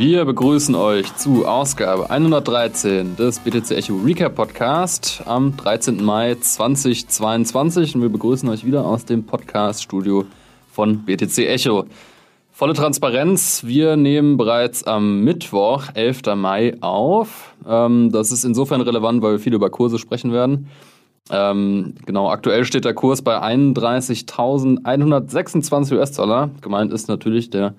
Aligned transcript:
Wir 0.00 0.24
begrüßen 0.24 0.74
euch 0.76 1.14
zu 1.16 1.46
Ausgabe 1.46 2.08
113 2.08 3.16
des 3.16 3.40
BTC 3.40 3.72
Echo 3.72 4.00
Recap 4.02 4.34
Podcast 4.34 5.22
am 5.26 5.58
13. 5.58 6.02
Mai 6.02 6.36
2022 6.36 7.96
und 7.96 8.00
wir 8.00 8.08
begrüßen 8.08 8.48
euch 8.48 8.64
wieder 8.64 8.86
aus 8.86 9.04
dem 9.04 9.26
Podcast 9.26 9.82
Studio 9.82 10.24
von 10.72 11.04
BTC 11.04 11.40
Echo. 11.40 11.84
Volle 12.50 12.72
Transparenz, 12.72 13.64
wir 13.66 13.98
nehmen 13.98 14.38
bereits 14.38 14.84
am 14.84 15.22
Mittwoch, 15.22 15.88
11. 15.92 16.34
Mai 16.34 16.78
auf. 16.80 17.52
Ähm, 17.68 18.10
das 18.10 18.32
ist 18.32 18.44
insofern 18.44 18.80
relevant, 18.80 19.20
weil 19.20 19.32
wir 19.32 19.38
viel 19.38 19.52
über 19.52 19.68
Kurse 19.68 19.98
sprechen 19.98 20.32
werden. 20.32 20.68
Ähm, 21.30 21.96
genau, 22.06 22.30
aktuell 22.30 22.64
steht 22.64 22.86
der 22.86 22.94
Kurs 22.94 23.20
bei 23.20 23.38
31.126 23.38 25.94
US-Dollar. 25.94 26.48
Gemeint 26.62 26.90
ist 26.90 27.08
natürlich 27.08 27.50
der 27.50 27.74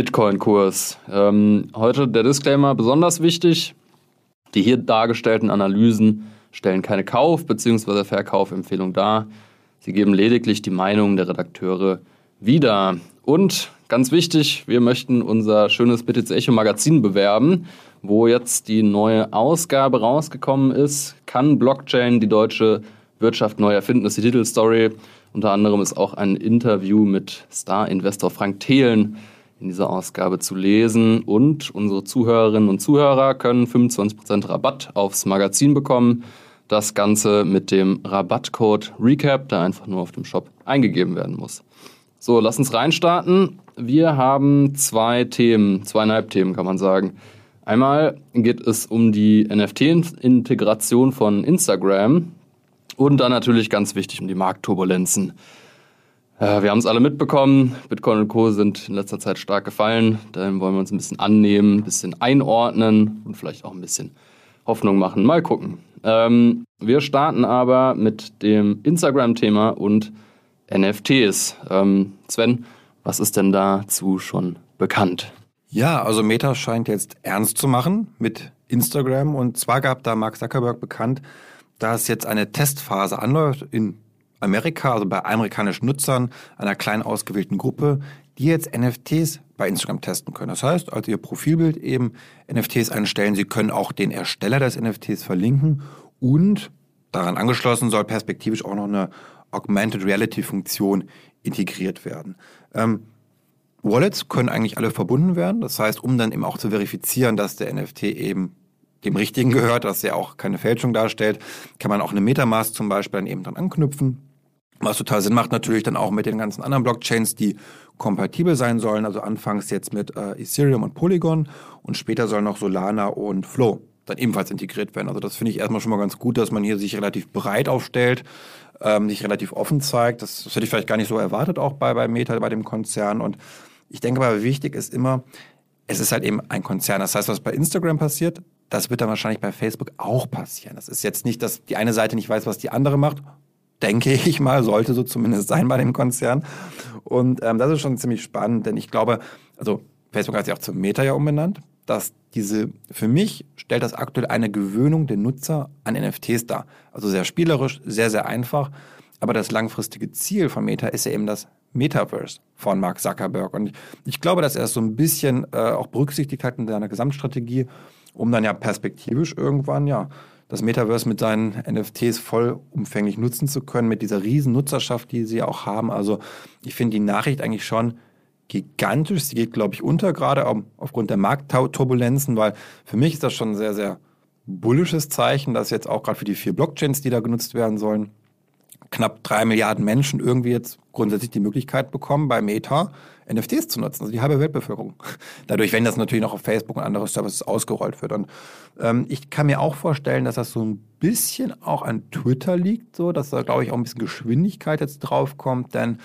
Bitcoin-Kurs. 0.00 0.96
Ähm, 1.12 1.68
heute 1.76 2.08
der 2.08 2.22
Disclaimer 2.22 2.74
besonders 2.74 3.20
wichtig. 3.20 3.74
Die 4.54 4.62
hier 4.62 4.78
dargestellten 4.78 5.50
Analysen 5.50 6.30
stellen 6.52 6.80
keine 6.80 7.04
Kauf- 7.04 7.44
bzw. 7.44 8.04
Verkaufempfehlung 8.04 8.94
dar. 8.94 9.26
Sie 9.80 9.92
geben 9.92 10.14
lediglich 10.14 10.62
die 10.62 10.70
Meinung 10.70 11.18
der 11.18 11.28
Redakteure 11.28 12.00
wieder. 12.40 12.96
Und 13.20 13.72
ganz 13.88 14.10
wichtig, 14.10 14.64
wir 14.66 14.80
möchten 14.80 15.20
unser 15.20 15.68
schönes 15.68 16.02
BTC 16.02 16.30
Echo 16.30 16.52
Magazin 16.52 17.02
bewerben, 17.02 17.66
wo 18.00 18.26
jetzt 18.26 18.68
die 18.68 18.82
neue 18.82 19.30
Ausgabe 19.34 20.00
rausgekommen 20.00 20.70
ist. 20.70 21.14
Kann 21.26 21.58
Blockchain 21.58 22.20
die 22.20 22.26
deutsche 22.26 22.80
Wirtschaft 23.18 23.60
neu 23.60 23.74
erfinden? 23.74 24.04
Das 24.04 24.16
ist 24.16 24.24
die 24.24 24.30
Titelstory. 24.30 24.92
Unter 25.34 25.50
anderem 25.50 25.82
ist 25.82 25.98
auch 25.98 26.14
ein 26.14 26.36
Interview 26.36 27.04
mit 27.04 27.44
Star-Investor 27.52 28.30
Frank 28.30 28.60
Thelen 28.60 29.18
in 29.60 29.68
dieser 29.68 29.90
Ausgabe 29.90 30.38
zu 30.38 30.54
lesen. 30.54 31.22
Und 31.22 31.70
unsere 31.74 32.04
Zuhörerinnen 32.04 32.68
und 32.68 32.80
Zuhörer 32.80 33.34
können 33.34 33.66
25% 33.66 34.48
Rabatt 34.48 34.90
aufs 34.94 35.26
Magazin 35.26 35.74
bekommen. 35.74 36.24
Das 36.68 36.94
Ganze 36.94 37.44
mit 37.44 37.70
dem 37.70 38.00
Rabattcode 38.04 38.92
RECAP, 39.00 39.48
der 39.48 39.60
einfach 39.60 39.86
nur 39.86 40.00
auf 40.00 40.12
dem 40.12 40.24
Shop 40.24 40.48
eingegeben 40.64 41.16
werden 41.16 41.36
muss. 41.36 41.62
So, 42.18 42.38
lass 42.40 42.58
uns 42.58 42.72
reinstarten. 42.72 43.58
Wir 43.76 44.16
haben 44.16 44.74
zwei 44.74 45.24
Themen, 45.24 45.84
zweieinhalb 45.84 46.30
Themen 46.30 46.54
kann 46.54 46.66
man 46.66 46.78
sagen. 46.78 47.14
Einmal 47.64 48.18
geht 48.34 48.60
es 48.66 48.86
um 48.86 49.12
die 49.12 49.44
NFT-Integration 49.44 51.12
von 51.12 51.44
Instagram 51.44 52.32
und 52.96 53.16
dann 53.18 53.32
natürlich 53.32 53.70
ganz 53.70 53.94
wichtig 53.94 54.20
um 54.20 54.28
die 54.28 54.34
Marktturbulenzen. 54.34 55.32
Äh, 56.40 56.62
wir 56.62 56.70
haben 56.70 56.78
es 56.78 56.86
alle 56.86 57.00
mitbekommen, 57.00 57.76
Bitcoin 57.90 58.18
und 58.18 58.28
Co. 58.28 58.50
sind 58.50 58.88
in 58.88 58.94
letzter 58.94 59.18
Zeit 59.18 59.38
stark 59.38 59.66
gefallen. 59.66 60.18
Dahin 60.32 60.58
wollen 60.58 60.74
wir 60.74 60.80
uns 60.80 60.90
ein 60.90 60.96
bisschen 60.96 61.20
annehmen, 61.20 61.76
ein 61.76 61.84
bisschen 61.84 62.20
einordnen 62.20 63.22
und 63.26 63.36
vielleicht 63.36 63.64
auch 63.64 63.72
ein 63.72 63.80
bisschen 63.80 64.12
Hoffnung 64.66 64.98
machen. 64.98 65.24
Mal 65.24 65.42
gucken. 65.42 65.78
Ähm, 66.02 66.64
wir 66.78 67.02
starten 67.02 67.44
aber 67.44 67.94
mit 67.94 68.42
dem 68.42 68.80
Instagram-Thema 68.84 69.68
und 69.68 70.12
NFTs. 70.74 71.56
Ähm, 71.68 72.14
Sven, 72.28 72.64
was 73.04 73.20
ist 73.20 73.36
denn 73.36 73.52
dazu 73.52 74.18
schon 74.18 74.58
bekannt? 74.78 75.32
Ja, 75.68 76.02
also 76.02 76.22
Meta 76.22 76.54
scheint 76.54 76.88
jetzt 76.88 77.16
ernst 77.22 77.58
zu 77.58 77.68
machen 77.68 78.14
mit 78.18 78.50
Instagram. 78.68 79.34
Und 79.34 79.58
zwar 79.58 79.82
gab 79.82 80.02
da 80.04 80.14
Mark 80.14 80.38
Zuckerberg 80.38 80.80
bekannt, 80.80 81.20
dass 81.78 82.08
jetzt 82.08 82.24
eine 82.24 82.50
Testphase 82.50 83.18
anläuft 83.18 83.66
in 83.70 83.98
Amerika, 84.40 84.94
also 84.94 85.06
bei 85.06 85.24
amerikanischen 85.24 85.86
Nutzern, 85.86 86.30
einer 86.56 86.74
klein 86.74 87.02
ausgewählten 87.02 87.58
Gruppe, 87.58 88.00
die 88.38 88.46
jetzt 88.46 88.76
NFTs 88.76 89.40
bei 89.56 89.68
Instagram 89.68 90.00
testen 90.00 90.32
können. 90.32 90.48
Das 90.48 90.62
heißt, 90.62 90.92
als 90.92 91.06
ihr 91.08 91.18
Profilbild 91.18 91.76
eben 91.76 92.12
NFTs 92.52 92.90
einstellen, 92.90 93.34
sie 93.34 93.44
können 93.44 93.70
auch 93.70 93.92
den 93.92 94.10
Ersteller 94.10 94.58
des 94.58 94.80
NFTs 94.80 95.22
verlinken 95.22 95.82
und 96.20 96.70
daran 97.12 97.36
angeschlossen 97.36 97.90
soll 97.90 98.04
perspektivisch 98.04 98.64
auch 98.64 98.74
noch 98.74 98.84
eine 98.84 99.10
Augmented 99.50 100.04
Reality 100.04 100.42
Funktion 100.42 101.04
integriert 101.42 102.04
werden. 102.04 102.36
Ähm, 102.74 103.04
Wallets 103.82 104.28
können 104.28 104.48
eigentlich 104.48 104.78
alle 104.78 104.90
verbunden 104.90 105.36
werden. 105.36 105.60
Das 105.60 105.78
heißt, 105.78 106.02
um 106.02 106.18
dann 106.18 106.32
eben 106.32 106.44
auch 106.44 106.58
zu 106.58 106.70
verifizieren, 106.70 107.36
dass 107.36 107.56
der 107.56 107.72
NFT 107.72 108.04
eben 108.04 108.54
dem 109.04 109.16
Richtigen 109.16 109.50
gehört, 109.50 109.84
dass 109.84 110.04
er 110.04 110.16
auch 110.16 110.36
keine 110.36 110.58
Fälschung 110.58 110.92
darstellt, 110.92 111.38
kann 111.78 111.90
man 111.90 112.00
auch 112.00 112.10
eine 112.10 112.20
Metamask 112.20 112.74
zum 112.74 112.88
Beispiel 112.88 113.20
dann 113.20 113.26
eben 113.26 113.42
dran 113.42 113.56
anknüpfen. 113.56 114.29
Was 114.80 114.96
total 114.96 115.20
Sinn 115.20 115.34
macht 115.34 115.52
natürlich 115.52 115.82
dann 115.82 115.96
auch 115.96 116.10
mit 116.10 116.24
den 116.26 116.38
ganzen 116.38 116.62
anderen 116.62 116.82
Blockchains, 116.82 117.34
die 117.34 117.56
kompatibel 117.98 118.56
sein 118.56 118.80
sollen. 118.80 119.04
Also 119.04 119.20
anfangs 119.20 119.68
jetzt 119.70 119.92
mit 119.92 120.16
äh, 120.16 120.32
Ethereum 120.32 120.82
und 120.82 120.94
Polygon 120.94 121.48
und 121.82 121.96
später 121.96 122.26
sollen 122.28 122.44
noch 122.44 122.56
Solana 122.56 123.06
und 123.06 123.46
Flow 123.46 123.80
dann 124.06 124.18
ebenfalls 124.18 124.50
integriert 124.50 124.96
werden. 124.96 125.08
Also 125.08 125.20
das 125.20 125.36
finde 125.36 125.50
ich 125.52 125.58
erstmal 125.58 125.80
schon 125.80 125.90
mal 125.90 125.98
ganz 125.98 126.18
gut, 126.18 126.38
dass 126.38 126.50
man 126.50 126.64
hier 126.64 126.78
sich 126.78 126.96
relativ 126.96 127.28
breit 127.30 127.68
aufstellt, 127.68 128.24
ähm, 128.80 129.08
sich 129.08 129.22
relativ 129.22 129.52
offen 129.52 129.80
zeigt. 129.80 130.22
Das, 130.22 130.44
das 130.44 130.56
hätte 130.56 130.64
ich 130.64 130.70
vielleicht 130.70 130.88
gar 130.88 130.96
nicht 130.96 131.08
so 131.08 131.18
erwartet 131.18 131.58
auch 131.58 131.74
bei, 131.74 131.92
bei 131.94 132.08
Meta, 132.08 132.38
bei 132.38 132.48
dem 132.48 132.64
Konzern. 132.64 133.20
Und 133.20 133.36
ich 133.88 134.00
denke 134.00 134.20
aber, 134.20 134.42
wichtig 134.42 134.74
ist 134.74 134.94
immer, 134.94 135.22
es 135.86 136.00
ist 136.00 136.12
halt 136.12 136.24
eben 136.24 136.40
ein 136.48 136.62
Konzern. 136.62 137.00
Das 137.00 137.14
heißt, 137.14 137.28
was 137.28 137.40
bei 137.40 137.52
Instagram 137.52 137.98
passiert, 137.98 138.40
das 138.70 138.88
wird 138.88 139.00
dann 139.00 139.08
wahrscheinlich 139.08 139.40
bei 139.40 139.52
Facebook 139.52 139.90
auch 139.96 140.30
passieren. 140.30 140.76
Das 140.76 140.88
ist 140.88 141.02
jetzt 141.02 141.24
nicht, 141.24 141.42
dass 141.42 141.64
die 141.64 141.76
eine 141.76 141.92
Seite 141.92 142.16
nicht 142.16 142.28
weiß, 142.28 142.46
was 142.46 142.58
die 142.58 142.70
andere 142.70 142.96
macht 142.96 143.22
denke 143.82 144.12
ich 144.12 144.40
mal, 144.40 144.62
sollte 144.62 144.94
so 144.94 145.02
zumindest 145.02 145.48
sein 145.48 145.68
bei 145.68 145.76
dem 145.76 145.92
Konzern. 145.92 146.44
Und 147.04 147.40
ähm, 147.42 147.58
das 147.58 147.70
ist 147.70 147.80
schon 147.80 147.96
ziemlich 147.96 148.22
spannend, 148.22 148.66
denn 148.66 148.76
ich 148.76 148.90
glaube, 148.90 149.20
also 149.56 149.82
Facebook 150.12 150.36
hat 150.36 150.44
sich 150.44 150.54
auch 150.54 150.58
zum 150.58 150.78
Meta 150.78 151.02
ja 151.02 151.12
umbenannt, 151.12 151.60
dass 151.86 152.12
diese, 152.34 152.70
für 152.90 153.08
mich 153.08 153.44
stellt 153.56 153.82
das 153.82 153.94
aktuell 153.94 154.26
eine 154.26 154.50
Gewöhnung 154.50 155.06
der 155.06 155.16
Nutzer 155.16 155.70
an 155.84 155.94
NFTs 155.94 156.46
dar. 156.46 156.66
Also 156.92 157.08
sehr 157.08 157.24
spielerisch, 157.24 157.80
sehr, 157.84 158.10
sehr 158.10 158.26
einfach. 158.26 158.70
Aber 159.18 159.34
das 159.34 159.50
langfristige 159.50 160.10
Ziel 160.12 160.48
von 160.48 160.64
Meta 160.64 160.88
ist 160.88 161.04
ja 161.04 161.12
eben 161.12 161.26
das 161.26 161.48
Metaverse 161.72 162.40
von 162.54 162.80
Mark 162.80 163.00
Zuckerberg. 163.00 163.54
Und 163.54 163.72
ich 164.04 164.20
glaube, 164.20 164.42
dass 164.42 164.56
er 164.56 164.64
es 164.64 164.72
so 164.72 164.80
ein 164.80 164.96
bisschen 164.96 165.46
äh, 165.52 165.58
auch 165.58 165.88
berücksichtigt 165.88 166.42
hat 166.44 166.58
in 166.58 166.66
seiner 166.66 166.88
Gesamtstrategie, 166.88 167.66
um 168.14 168.32
dann 168.32 168.44
ja 168.44 168.52
perspektivisch 168.52 169.34
irgendwann 169.36 169.86
ja 169.86 170.08
das 170.50 170.62
Metaverse 170.62 171.08
mit 171.08 171.20
seinen 171.20 171.62
NFTs 171.70 172.18
vollumfänglich 172.18 173.16
nutzen 173.16 173.46
zu 173.46 173.60
können, 173.60 173.86
mit 173.86 174.02
dieser 174.02 174.24
riesen 174.24 174.52
Nutzerschaft, 174.52 175.12
die 175.12 175.24
sie 175.24 175.42
auch 175.42 175.64
haben. 175.64 175.92
Also 175.92 176.18
ich 176.64 176.74
finde 176.74 176.96
die 176.96 177.04
Nachricht 177.04 177.40
eigentlich 177.40 177.64
schon 177.64 177.94
gigantisch. 178.48 179.22
Sie 179.22 179.36
geht, 179.36 179.52
glaube 179.52 179.74
ich, 179.74 179.82
unter, 179.82 180.12
gerade 180.12 180.44
aufgrund 180.76 181.08
der 181.08 181.18
Marktturbulenzen, 181.18 182.36
weil 182.36 182.54
für 182.84 182.96
mich 182.96 183.14
ist 183.14 183.22
das 183.22 183.32
schon 183.32 183.52
ein 183.52 183.56
sehr, 183.56 183.74
sehr 183.74 184.00
bullisches 184.44 185.08
Zeichen, 185.08 185.54
dass 185.54 185.70
jetzt 185.70 185.88
auch 185.88 186.02
gerade 186.02 186.18
für 186.18 186.24
die 186.24 186.34
vier 186.34 186.52
Blockchains, 186.52 187.00
die 187.00 187.10
da 187.10 187.20
genutzt 187.20 187.54
werden 187.54 187.78
sollen, 187.78 188.10
knapp 188.90 189.22
drei 189.22 189.44
Milliarden 189.44 189.84
Menschen 189.84 190.18
irgendwie 190.18 190.50
jetzt 190.50 190.80
grundsätzlich 190.90 191.30
die 191.30 191.38
Möglichkeit 191.38 191.92
bekommen, 191.92 192.26
bei 192.26 192.42
Meta 192.42 192.90
NFTs 193.32 193.68
zu 193.68 193.80
nutzen, 193.80 194.02
also 194.02 194.12
die 194.12 194.20
halbe 194.20 194.40
Weltbevölkerung. 194.40 194.94
Dadurch, 195.46 195.72
wenn 195.72 195.84
das 195.84 195.96
natürlich 195.96 196.22
noch 196.22 196.32
auf 196.32 196.42
Facebook 196.42 196.76
und 196.76 196.82
andere 196.82 197.06
Services 197.06 197.42
ausgerollt 197.42 198.00
wird. 198.02 198.12
Und 198.12 198.26
ähm, 198.80 199.06
ich 199.08 199.30
kann 199.30 199.46
mir 199.46 199.60
auch 199.60 199.74
vorstellen, 199.74 200.24
dass 200.24 200.34
das 200.34 200.52
so 200.52 200.64
ein 200.64 200.78
bisschen 200.98 201.60
auch 201.62 201.82
an 201.82 202.10
Twitter 202.10 202.56
liegt, 202.56 202.96
so, 202.96 203.12
dass 203.12 203.30
da, 203.30 203.42
glaube 203.42 203.64
ich, 203.64 203.72
auch 203.72 203.76
ein 203.76 203.82
bisschen 203.82 204.00
Geschwindigkeit 204.00 204.80
jetzt 204.80 205.00
draufkommt, 205.00 205.74
denn 205.74 205.98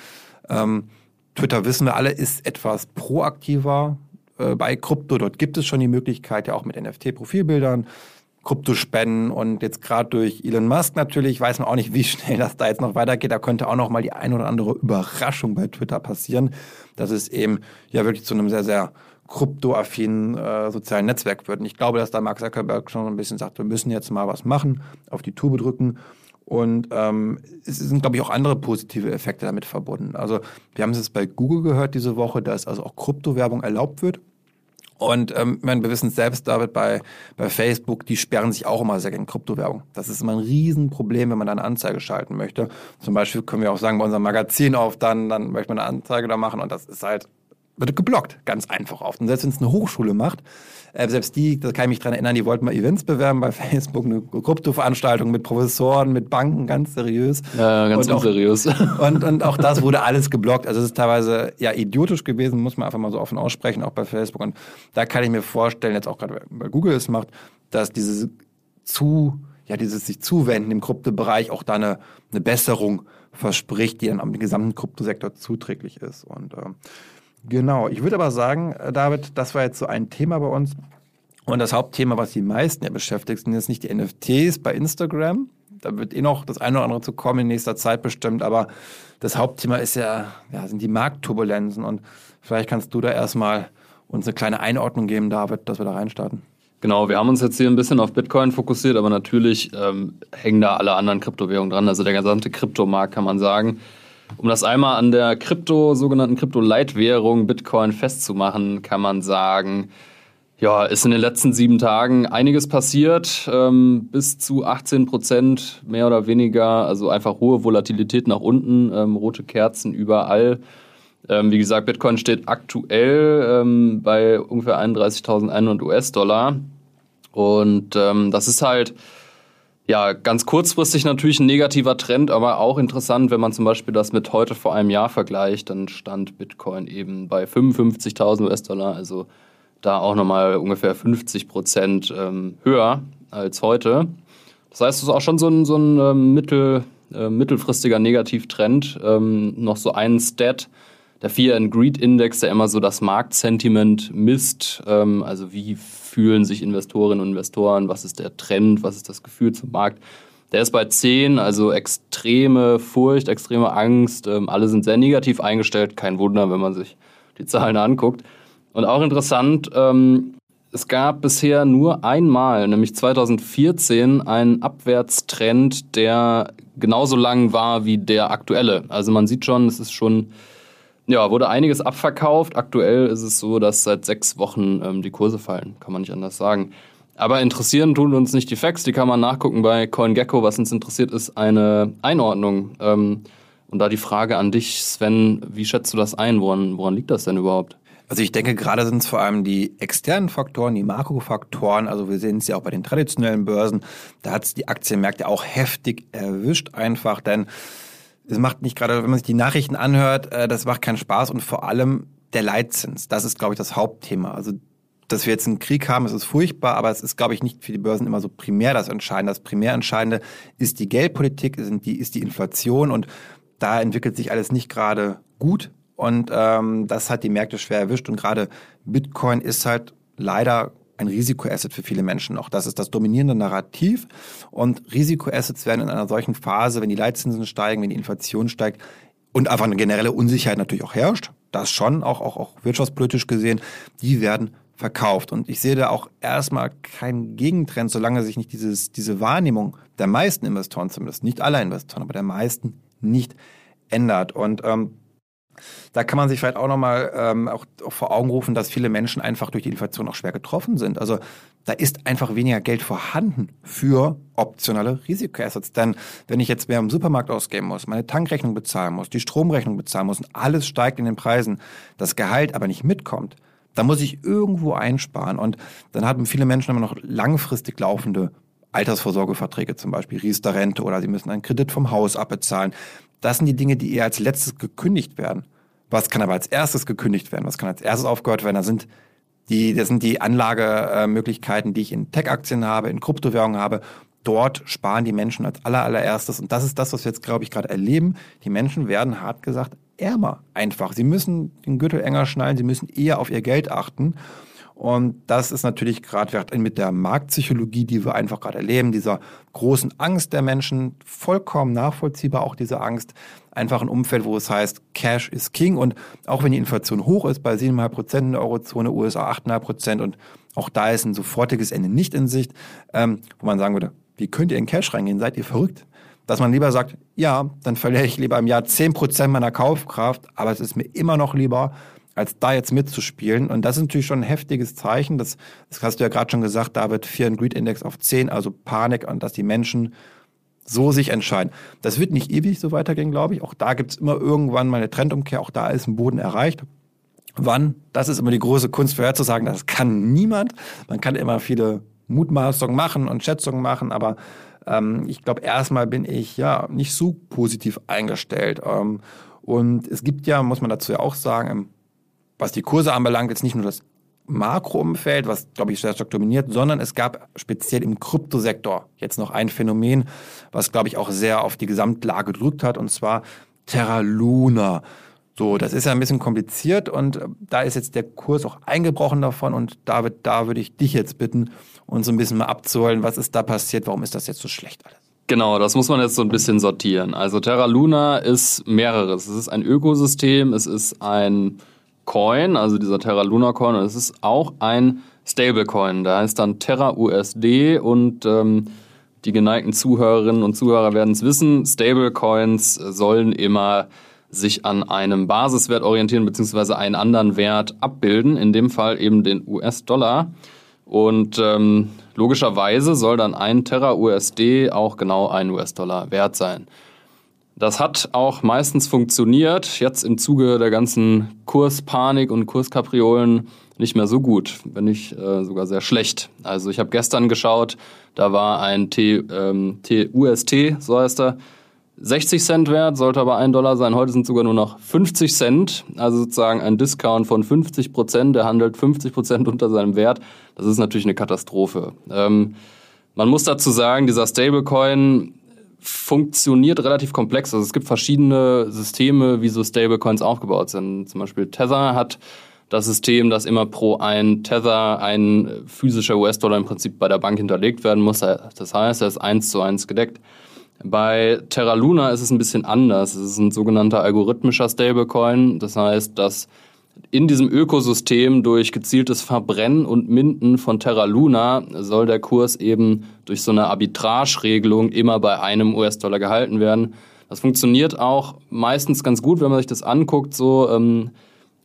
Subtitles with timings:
[0.49, 0.89] ähm,
[1.35, 3.97] Twitter, wissen wir alle, ist etwas proaktiver
[4.37, 5.17] äh, bei Krypto.
[5.17, 7.87] Dort gibt es schon die Möglichkeit, ja auch mit NFT-Profilbildern
[8.45, 12.55] Kryptospenden und jetzt gerade durch Elon Musk natürlich weiß man auch nicht, wie schnell das
[12.55, 13.31] da jetzt noch weitergeht.
[13.31, 16.51] Da könnte auch noch mal die ein oder andere Überraschung bei Twitter passieren,
[16.95, 17.59] dass es eben
[17.89, 18.93] ja wirklich zu einem sehr, sehr
[19.27, 21.59] kryptoaffinen äh, sozialen Netzwerk wird.
[21.59, 24.27] Und ich glaube, dass da Mark Zuckerberg schon ein bisschen sagt, wir müssen jetzt mal
[24.27, 25.97] was machen, auf die Tube drücken.
[26.45, 30.15] Und ähm, es sind, glaube ich, auch andere positive Effekte damit verbunden.
[30.15, 30.41] Also
[30.75, 34.19] wir haben es jetzt bei Google gehört diese Woche, dass also auch Kryptowerbung erlaubt wird.
[34.97, 37.01] Und ähm, meine, wir wissen es selbst, David, bei,
[37.35, 39.83] bei Facebook, die sperren sich auch immer sehr gegen Kryptowährung.
[39.93, 42.69] Das ist immer ein Riesenproblem, wenn man da eine Anzeige schalten möchte.
[42.99, 45.87] Zum Beispiel können wir auch sagen, bei unserem Magazin auf, dann, dann möchte man eine
[45.87, 47.27] Anzeige da machen und das ist halt
[47.77, 49.19] wird geblockt, ganz einfach oft.
[49.19, 50.43] Und selbst wenn es eine Hochschule macht,
[50.93, 53.51] äh, selbst die, da kann ich mich dran erinnern, die wollten mal Events bewerben bei
[53.53, 57.41] Facebook, eine Krypto-Veranstaltung mit Professoren, mit Banken, ganz seriös.
[57.57, 58.67] Ja, ganz und unseriös.
[58.67, 60.67] Auch, und, und auch das wurde alles geblockt.
[60.67, 63.91] Also es ist teilweise ja idiotisch gewesen, muss man einfach mal so offen aussprechen, auch
[63.91, 64.41] bei Facebook.
[64.41, 64.55] Und
[64.93, 67.27] da kann ich mir vorstellen, jetzt auch gerade bei Google es macht,
[67.71, 68.29] dass dieses
[68.83, 71.99] zu, ja, dieses sich zuwenden im Kryptobereich auch da eine,
[72.31, 73.01] eine Besserung
[73.33, 76.23] verspricht, die dann am gesamten Kryptosektor zuträglich ist.
[76.23, 76.69] Und äh,
[77.47, 80.71] Genau, ich würde aber sagen, äh, David, das war jetzt so ein Thema bei uns.
[81.45, 85.49] Und das Hauptthema, was die meisten ja beschäftigt, sind jetzt nicht die NFTs bei Instagram.
[85.69, 88.41] Da wird eh noch das eine oder andere zu kommen in nächster Zeit bestimmt.
[88.41, 88.67] Aber
[89.19, 91.83] das Hauptthema ist ja, ja sind die Marktturbulenzen.
[91.83, 92.01] Und
[92.41, 93.69] vielleicht kannst du da erstmal
[94.07, 96.41] uns eine kleine Einordnung geben, David, dass wir da reinstarten.
[96.81, 100.61] Genau, wir haben uns jetzt hier ein bisschen auf Bitcoin fokussiert, aber natürlich ähm, hängen
[100.61, 101.87] da alle anderen Kryptowährungen dran.
[101.87, 103.79] Also der gesamte Kryptomarkt kann man sagen.
[104.37, 109.89] Um das einmal an der Krypto, sogenannten Krypto-Leitwährung Bitcoin festzumachen, kann man sagen,
[110.59, 116.07] ja, ist in den letzten sieben Tagen einiges passiert, ähm, bis zu 18 Prozent mehr
[116.07, 120.59] oder weniger, also einfach hohe Volatilität nach unten, ähm, rote Kerzen überall.
[121.27, 126.55] Ähm, wie gesagt, Bitcoin steht aktuell ähm, bei ungefähr 31.100 US-Dollar
[127.31, 128.93] und ähm, das ist halt
[129.87, 134.13] ja, ganz kurzfristig natürlich ein negativer Trend, aber auch interessant, wenn man zum Beispiel das
[134.13, 139.27] mit heute vor einem Jahr vergleicht, dann stand Bitcoin eben bei 55.000 US-Dollar, also
[139.81, 144.07] da auch nochmal ungefähr 50 Prozent ähm, höher als heute.
[144.71, 146.83] Das heißt, es ist auch schon so ein, so ein ähm, mittel,
[147.13, 148.99] äh, mittelfristiger Negativtrend.
[149.03, 150.67] Ähm, noch so ein Stat,
[151.21, 155.77] der Fear and Greed Index, der immer so das Marktsentiment misst, ähm, also wie
[156.15, 160.01] fühlen sich Investorinnen und Investoren, was ist der Trend, was ist das Gefühl zum Markt.
[160.53, 164.25] Der ist bei 10, also extreme Furcht, extreme Angst.
[164.25, 165.97] Ähm, alle sind sehr negativ eingestellt.
[165.97, 166.95] Kein Wunder, wenn man sich
[167.37, 168.23] die Zahlen anguckt.
[168.71, 170.35] Und auch interessant, ähm,
[170.71, 178.31] es gab bisher nur einmal, nämlich 2014, einen Abwärtstrend, der genauso lang war wie der
[178.31, 178.85] aktuelle.
[178.87, 180.31] Also man sieht schon, es ist schon
[181.07, 182.55] ja, wurde einiges abverkauft.
[182.55, 185.75] Aktuell ist es so, dass seit sechs Wochen ähm, die Kurse fallen.
[185.79, 186.71] Kann man nicht anders sagen.
[187.15, 188.83] Aber interessieren tun uns nicht die Facts.
[188.83, 190.43] Die kann man nachgucken bei CoinGecko.
[190.43, 192.71] Was uns interessiert, ist eine Einordnung.
[192.79, 193.23] Ähm,
[193.67, 196.41] und da die Frage an dich, Sven, wie schätzt du das ein?
[196.41, 197.77] Woran, woran liegt das denn überhaupt?
[198.07, 201.87] Also ich denke, gerade sind es vor allem die externen Faktoren, die Makrofaktoren.
[201.87, 203.81] Also wir sehen es ja auch bei den traditionellen Börsen.
[204.21, 207.47] Da hat es die Aktienmärkte auch heftig erwischt einfach, denn
[208.27, 211.31] es macht nicht gerade, wenn man sich die Nachrichten anhört, äh, das macht keinen Spaß
[211.31, 213.07] und vor allem der Leitzins.
[213.07, 214.33] Das ist, glaube ich, das Hauptthema.
[214.33, 214.53] Also,
[215.07, 217.71] dass wir jetzt einen Krieg haben, ist furchtbar, aber es ist, glaube ich, nicht für
[217.71, 219.31] die Börsen immer so primär das Entscheidende.
[219.31, 220.19] Das primär Entscheidende
[220.57, 223.07] ist die Geldpolitik, ist die, ist die Inflation und
[223.59, 228.09] da entwickelt sich alles nicht gerade gut und ähm, das hat die Märkte schwer erwischt
[228.09, 228.49] und gerade
[228.83, 232.49] Bitcoin ist halt leider ein Risikoasset für viele Menschen noch.
[232.49, 234.07] Das ist das dominierende Narrativ.
[234.51, 238.81] Und Risikoassets werden in einer solchen Phase, wenn die Leitzinsen steigen, wenn die Inflation steigt
[239.31, 243.61] und einfach eine generelle Unsicherheit natürlich auch herrscht, das schon, auch, auch, auch wirtschaftspolitisch gesehen,
[244.01, 245.31] die werden verkauft.
[245.31, 250.07] Und ich sehe da auch erstmal keinen Gegentrend, solange sich nicht dieses, diese Wahrnehmung der
[250.07, 253.35] meisten Investoren zumindest, nicht aller Investoren, aber der meisten nicht
[253.89, 254.33] ändert.
[254.33, 254.95] Und ähm,
[255.93, 258.89] da kann man sich vielleicht auch nochmal ähm, auch, auch vor Augen rufen, dass viele
[258.89, 260.99] Menschen einfach durch die Inflation auch schwer getroffen sind.
[260.99, 261.19] Also
[261.65, 265.73] da ist einfach weniger Geld vorhanden für optionale Risikoassets.
[265.73, 265.95] Denn
[266.27, 270.07] wenn ich jetzt mehr im Supermarkt ausgeben muss, meine Tankrechnung bezahlen muss, die Stromrechnung bezahlen
[270.07, 271.59] muss und alles steigt in den Preisen,
[271.97, 273.35] das Gehalt aber nicht mitkommt,
[273.73, 275.37] dann muss ich irgendwo einsparen.
[275.37, 275.57] Und
[275.91, 278.31] dann haben viele Menschen immer noch langfristig laufende
[278.71, 282.73] Altersvorsorgeverträge, zum Beispiel Riester-Rente oder sie müssen einen Kredit vom Haus abbezahlen.
[283.25, 285.45] Das sind die Dinge, die eher als letztes gekündigt werden.
[285.89, 287.45] Was kann aber als erstes gekündigt werden?
[287.45, 288.55] Was kann als erstes aufgehört werden?
[288.55, 288.87] Das sind
[289.49, 293.81] die, das sind die Anlagemöglichkeiten, die ich in Tech-Aktien habe, in Kryptowährungen habe.
[294.23, 296.39] Dort sparen die Menschen als aller, allererstes.
[296.39, 298.15] Und das ist das, was wir jetzt, glaube ich, gerade erleben.
[298.43, 300.93] Die Menschen werden, hart gesagt, ärmer einfach.
[300.93, 304.13] Sie müssen den Gürtel enger schnallen, sie müssen eher auf ihr Geld achten.
[304.75, 309.21] Und das ist natürlich gerade mit der Marktpsychologie, die wir einfach gerade erleben, dieser
[309.53, 313.13] großen Angst der Menschen, vollkommen nachvollziehbar auch diese Angst,
[313.51, 315.77] einfach ein Umfeld, wo es heißt, Cash is King.
[315.77, 315.95] Und
[316.27, 320.01] auch wenn die Inflation hoch ist, bei 7,5 Prozent in der Eurozone, USA 8,5 Prozent
[320.01, 320.17] und
[320.55, 322.53] auch da ist ein sofortiges Ende nicht in Sicht,
[322.93, 325.19] ähm, wo man sagen würde, wie könnt ihr in Cash reingehen?
[325.19, 325.85] Seid ihr verrückt?
[326.27, 330.27] Dass man lieber sagt, ja, dann verliere ich lieber im Jahr 10 Prozent meiner Kaufkraft,
[330.35, 331.71] aber es ist mir immer noch lieber,
[332.15, 333.49] als da jetzt mitzuspielen.
[333.49, 335.17] Und das ist natürlich schon ein heftiges Zeichen.
[335.17, 335.37] Das,
[335.69, 338.51] das hast du ja gerade schon gesagt, David, Fear and Greed Index auf 10, also
[338.51, 339.93] Panik und dass die Menschen
[340.65, 341.51] so sich entscheiden.
[341.81, 343.43] Das wird nicht ewig so weitergehen, glaube ich.
[343.43, 345.41] Auch da gibt es immer irgendwann mal eine Trendumkehr.
[345.41, 346.63] Auch da ist ein Boden erreicht.
[347.35, 347.75] Wann?
[347.93, 349.45] Das ist immer die große Kunst vorherzusagen.
[349.45, 350.53] Das kann niemand.
[350.87, 354.15] Man kann immer viele Mutmaßungen machen und Schätzungen machen, aber
[354.65, 358.61] ähm, ich glaube, erstmal bin ich ja nicht so positiv eingestellt.
[358.63, 359.01] Ähm,
[359.41, 361.69] und es gibt ja, muss man dazu ja auch sagen,
[362.37, 363.81] was die Kurse anbelangt, jetzt nicht nur das
[364.27, 369.29] Makroumfeld, was, glaube ich, sehr stark dominiert, sondern es gab speziell im Kryptosektor jetzt noch
[369.29, 370.05] ein Phänomen,
[370.51, 373.21] was, glaube ich, auch sehr auf die Gesamtlage gedrückt hat, und zwar
[373.65, 374.81] Terra Luna.
[375.37, 378.59] So, das ist ja ein bisschen kompliziert und äh, da ist jetzt der Kurs auch
[378.65, 381.51] eingebrochen davon und David, da würde ich dich jetzt bitten,
[381.85, 384.47] uns so ein bisschen mal abzuholen, was ist da passiert, warum ist das jetzt so
[384.47, 384.97] schlecht alles?
[385.27, 387.15] Genau, das muss man jetzt so ein bisschen sortieren.
[387.15, 389.27] Also Terra Luna ist mehreres.
[389.27, 391.57] Es ist ein Ökosystem, es ist ein
[392.05, 396.03] Coin, also dieser Terra Luna Coin, und es ist auch ein Stablecoin.
[396.03, 398.65] Der heißt dann Terra USD und ähm,
[399.25, 403.87] die geneigten Zuhörerinnen und Zuhörer werden es wissen, Stablecoins sollen immer
[404.29, 409.43] sich an einem Basiswert orientieren, beziehungsweise einen anderen Wert abbilden, in dem Fall eben den
[409.47, 410.31] US-Dollar.
[410.85, 416.67] Und ähm, logischerweise soll dann ein Terra USD auch genau ein US-Dollar wert sein.
[417.57, 423.47] Das hat auch meistens funktioniert, jetzt im Zuge der ganzen Kurspanik und Kurskapriolen
[423.77, 426.29] nicht mehr so gut, wenn nicht äh, sogar sehr schlecht.
[426.43, 427.77] Also ich habe gestern geschaut,
[428.13, 431.37] da war ein T, ähm, T, UST, so heißt er,
[431.97, 433.95] 60 Cent wert, sollte aber ein Dollar sein.
[433.95, 438.35] Heute sind sogar nur noch 50 Cent, also sozusagen ein Discount von 50 Prozent.
[438.35, 440.19] Der handelt 50 Prozent unter seinem Wert.
[440.55, 441.93] Das ist natürlich eine Katastrophe.
[442.11, 442.55] Ähm,
[443.15, 445.35] man muss dazu sagen, dieser Stablecoin
[445.87, 447.53] funktioniert relativ komplex.
[447.53, 451.07] Also es gibt verschiedene Systeme, wie so Stablecoins aufgebaut sind.
[451.07, 452.19] Zum Beispiel Tether hat
[452.69, 457.37] das System, dass immer pro ein Tether ein physischer US-Dollar im Prinzip bei der Bank
[457.37, 458.19] hinterlegt werden muss.
[458.19, 460.19] Das heißt, er ist eins zu eins gedeckt.
[460.83, 463.15] Bei Terra Luna ist es ein bisschen anders.
[463.15, 465.59] Es ist ein sogenannter algorithmischer Stablecoin.
[465.59, 466.47] Das heißt, dass
[467.11, 473.05] in diesem Ökosystem durch gezieltes Verbrennen und Minden von Terra Luna soll der Kurs eben
[473.25, 476.93] durch so eine Arbitrage-Regelung immer bei einem US-Dollar gehalten werden.
[477.29, 481.11] Das funktioniert auch meistens ganz gut, wenn man sich das anguckt, so ähm,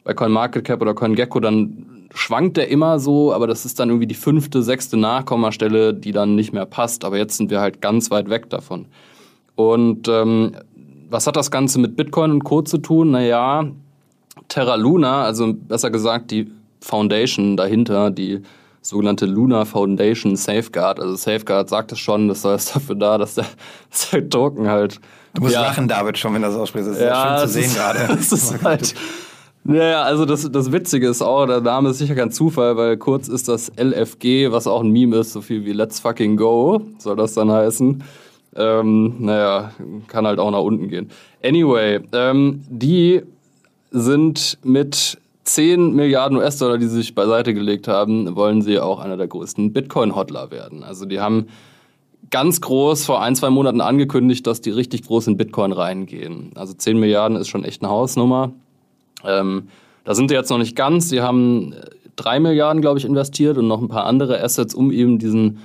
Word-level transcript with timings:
bei 0.05 0.15
CoinMarketCap 0.15 0.81
oder 0.81 0.95
CoinGecko, 0.95 1.41
dann 1.41 1.87
schwankt 2.15 2.57
der 2.57 2.69
immer 2.69 2.99
so, 2.99 3.33
aber 3.33 3.47
das 3.47 3.65
ist 3.65 3.79
dann 3.79 3.89
irgendwie 3.89 4.07
die 4.07 4.15
fünfte, 4.15 4.63
sechste 4.63 4.97
Nachkommastelle, 4.97 5.95
die 5.95 6.13
dann 6.13 6.35
nicht 6.35 6.53
mehr 6.53 6.67
passt. 6.67 7.05
Aber 7.05 7.19
jetzt 7.19 7.37
sind 7.37 7.51
wir 7.51 7.61
halt 7.61 7.81
ganz 7.81 8.11
weit 8.11 8.31
weg 8.31 8.51
davon. 8.51 8.87
Und 9.55 10.09
ähm, 10.09 10.53
was 11.09 11.27
hat 11.27 11.37
das 11.37 11.51
Ganze 11.51 11.79
mit 11.79 11.97
Bitcoin 11.97 12.31
und 12.31 12.45
Co. 12.45 12.63
zu 12.63 12.79
tun? 12.79 13.11
Naja, 13.11 13.71
Terra 14.51 14.75
Luna, 14.75 15.25
also 15.25 15.55
besser 15.55 15.91
gesagt 15.91 16.31
die 16.31 16.51
Foundation 16.83 17.57
dahinter, 17.57 18.11
die 18.11 18.43
sogenannte 18.83 19.27
Luna 19.27 19.65
Foundation 19.65 20.37
Safeguard. 20.37 21.01
Also 21.01 21.15
Safeguard 21.15 21.69
sagt 21.69 21.93
es 21.93 21.99
schon, 21.99 22.29
das 22.29 22.45
heißt 22.45 22.77
dafür 22.77 22.97
da, 22.97 23.17
dass 23.17 23.37
der, 23.37 23.47
dass 23.91 24.11
der 24.11 24.29
Token 24.29 24.69
halt. 24.69 25.01
Du 25.35 25.43
musst 25.43 25.55
ja, 25.55 25.63
lachen, 25.63 25.87
David, 25.87 26.19
schon, 26.19 26.35
wenn 26.35 26.43
das 26.43 26.57
aussprichst. 26.57 26.91
Das 26.91 26.97
ist 26.97 27.03
ja, 27.03 27.39
schön 27.39 27.49
zu 27.49 27.53
sehen 27.55 27.75
gerade. 27.75 27.99
Das 28.09 28.33
ist 28.33 28.63
halt. 28.63 28.95
Ja, 29.65 30.03
also 30.03 30.25
das, 30.25 30.51
das 30.51 30.73
Witzige 30.73 31.09
ist 31.09 31.21
auch, 31.21 31.47
der 31.47 31.61
Name 31.61 31.91
ist 31.91 31.99
sicher 31.99 32.15
kein 32.15 32.31
Zufall, 32.31 32.77
weil 32.79 32.97
kurz 32.97 33.29
ist 33.29 33.47
das 33.47 33.71
LFG, 33.77 34.51
was 34.51 34.67
auch 34.67 34.83
ein 34.83 34.91
Meme 34.91 35.19
ist, 35.19 35.33
so 35.33 35.43
viel 35.43 35.67
wie 35.67 35.73
Let's 35.73 36.01
fucking 36.01 36.37
go, 36.39 36.81
soll 36.99 37.15
das 37.15 37.35
dann 37.35 37.53
heißen. 37.53 38.03
Ähm, 38.57 39.15
naja, 39.19 39.71
kann 40.09 40.27
halt 40.27 40.41
auch 40.41 40.51
nach 40.51 40.63
unten 40.63 40.89
gehen. 40.89 41.11
Anyway, 41.45 42.01
ähm, 42.13 42.65
die 42.69 43.23
sind 43.91 44.59
mit 44.63 45.19
10 45.45 45.95
Milliarden 45.95 46.37
US-Dollar, 46.37 46.79
die 46.79 46.87
sie 46.87 46.97
sich 46.97 47.15
beiseite 47.15 47.55
gelegt 47.55 47.89
haben, 47.89 48.37
wollen 48.37 48.63
sie 48.63 48.79
auch 48.79 49.01
einer 49.01 49.17
der 49.17 49.27
größten 49.27 49.73
Bitcoin-Hodler 49.73 50.51
werden. 50.51 50.85
Also 50.85 51.07
die 51.07 51.21
haben 51.21 51.47
ganz 52.31 52.61
groß 52.61 53.05
vor 53.05 53.23
ein, 53.23 53.35
zwei 53.35 53.51
Monaten 53.51 53.81
angekündigt, 53.81 54.47
dass 54.47 54.61
die 54.61 54.71
richtig 54.71 55.03
groß 55.03 55.27
in 55.29 55.37
Bitcoin 55.37 55.73
reingehen. 55.73 56.53
Also 56.55 56.75
10 56.75 56.99
Milliarden 56.99 57.37
ist 57.37 57.49
schon 57.49 57.65
echt 57.65 57.83
eine 57.83 57.91
Hausnummer. 57.91 58.53
Ähm, 59.25 59.69
da 60.05 60.15
sind 60.15 60.29
sie 60.29 60.35
jetzt 60.35 60.51
noch 60.51 60.59
nicht 60.59 60.77
ganz. 60.77 61.09
Sie 61.09 61.21
haben 61.21 61.75
3 62.17 62.41
Milliarden, 62.41 62.81
glaube 62.83 62.99
ich, 62.99 63.05
investiert 63.05 63.59
und 63.59 63.67
noch 63.67 63.81
ein 63.81 63.89
paar 63.89 64.05
andere 64.05 64.43
Assets, 64.43 64.75
um 64.75 64.93
eben 64.93 65.19
diesen, 65.19 65.59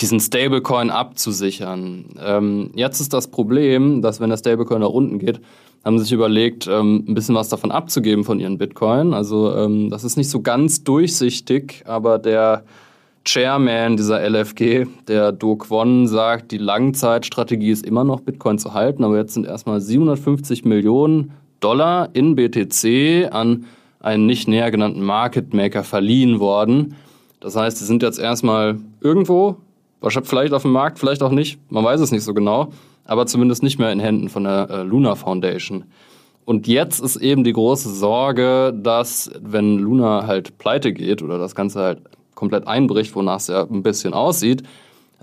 diesen 0.00 0.20
Stablecoin 0.20 0.90
abzusichern. 0.90 2.06
Ähm, 2.22 2.70
jetzt 2.74 3.00
ist 3.00 3.12
das 3.12 3.28
Problem, 3.28 4.02
dass 4.02 4.20
wenn 4.20 4.30
der 4.30 4.36
Stablecoin 4.36 4.80
nach 4.80 4.90
unten 4.90 5.18
geht, 5.18 5.40
haben 5.84 5.98
sich 5.98 6.12
überlegt, 6.12 6.66
ähm, 6.66 7.04
ein 7.08 7.14
bisschen 7.14 7.34
was 7.34 7.48
davon 7.48 7.70
abzugeben 7.70 8.24
von 8.24 8.40
ihren 8.40 8.58
Bitcoin. 8.58 9.14
Also 9.14 9.54
ähm, 9.54 9.88
das 9.88 10.04
ist 10.04 10.16
nicht 10.16 10.28
so 10.28 10.42
ganz 10.42 10.82
durchsichtig, 10.82 11.84
aber 11.86 12.18
der 12.18 12.64
Chairman 13.24 13.96
dieser 13.96 14.20
LFG, 14.28 14.86
der 15.08 15.32
Do 15.32 15.56
Kwon, 15.56 16.08
sagt, 16.08 16.52
die 16.52 16.58
Langzeitstrategie 16.58 17.70
ist 17.70 17.86
immer 17.86 18.04
noch 18.04 18.20
Bitcoin 18.20 18.58
zu 18.58 18.74
halten, 18.74 19.04
aber 19.04 19.16
jetzt 19.16 19.34
sind 19.34 19.46
erstmal 19.46 19.80
750 19.80 20.64
Millionen 20.64 21.32
Dollar 21.60 22.10
in 22.12 22.36
BTC 22.36 23.32
an 23.32 23.64
einen 24.00 24.26
nicht 24.26 24.46
näher 24.46 24.70
genannten 24.70 25.02
Market 25.02 25.54
Maker 25.54 25.82
verliehen 25.82 26.38
worden. 26.38 26.94
Das 27.40 27.56
heißt, 27.56 27.78
sie 27.78 27.84
sind 27.84 28.02
jetzt 28.02 28.18
erstmal 28.18 28.78
irgendwo, 29.00 29.56
vielleicht 30.10 30.52
auf 30.52 30.62
dem 30.62 30.72
Markt, 30.72 30.98
vielleicht 30.98 31.22
auch 31.22 31.30
nicht, 31.30 31.58
man 31.70 31.84
weiß 31.84 32.00
es 32.00 32.12
nicht 32.12 32.24
so 32.24 32.34
genau 32.34 32.70
aber 33.06 33.26
zumindest 33.26 33.62
nicht 33.62 33.78
mehr 33.78 33.92
in 33.92 34.00
Händen 34.00 34.28
von 34.28 34.44
der 34.44 34.68
äh, 34.70 34.82
Luna 34.82 35.14
Foundation. 35.14 35.84
Und 36.44 36.68
jetzt 36.68 37.00
ist 37.00 37.16
eben 37.16 37.42
die 37.44 37.52
große 37.52 37.92
Sorge, 37.92 38.72
dass 38.76 39.30
wenn 39.40 39.78
Luna 39.78 40.26
halt 40.26 40.58
pleite 40.58 40.92
geht 40.92 41.22
oder 41.22 41.38
das 41.38 41.54
Ganze 41.54 41.80
halt 41.80 42.02
komplett 42.34 42.68
einbricht, 42.68 43.14
wonach 43.16 43.38
es 43.38 43.48
ja 43.48 43.62
ein 43.62 43.82
bisschen 43.82 44.14
aussieht, 44.14 44.62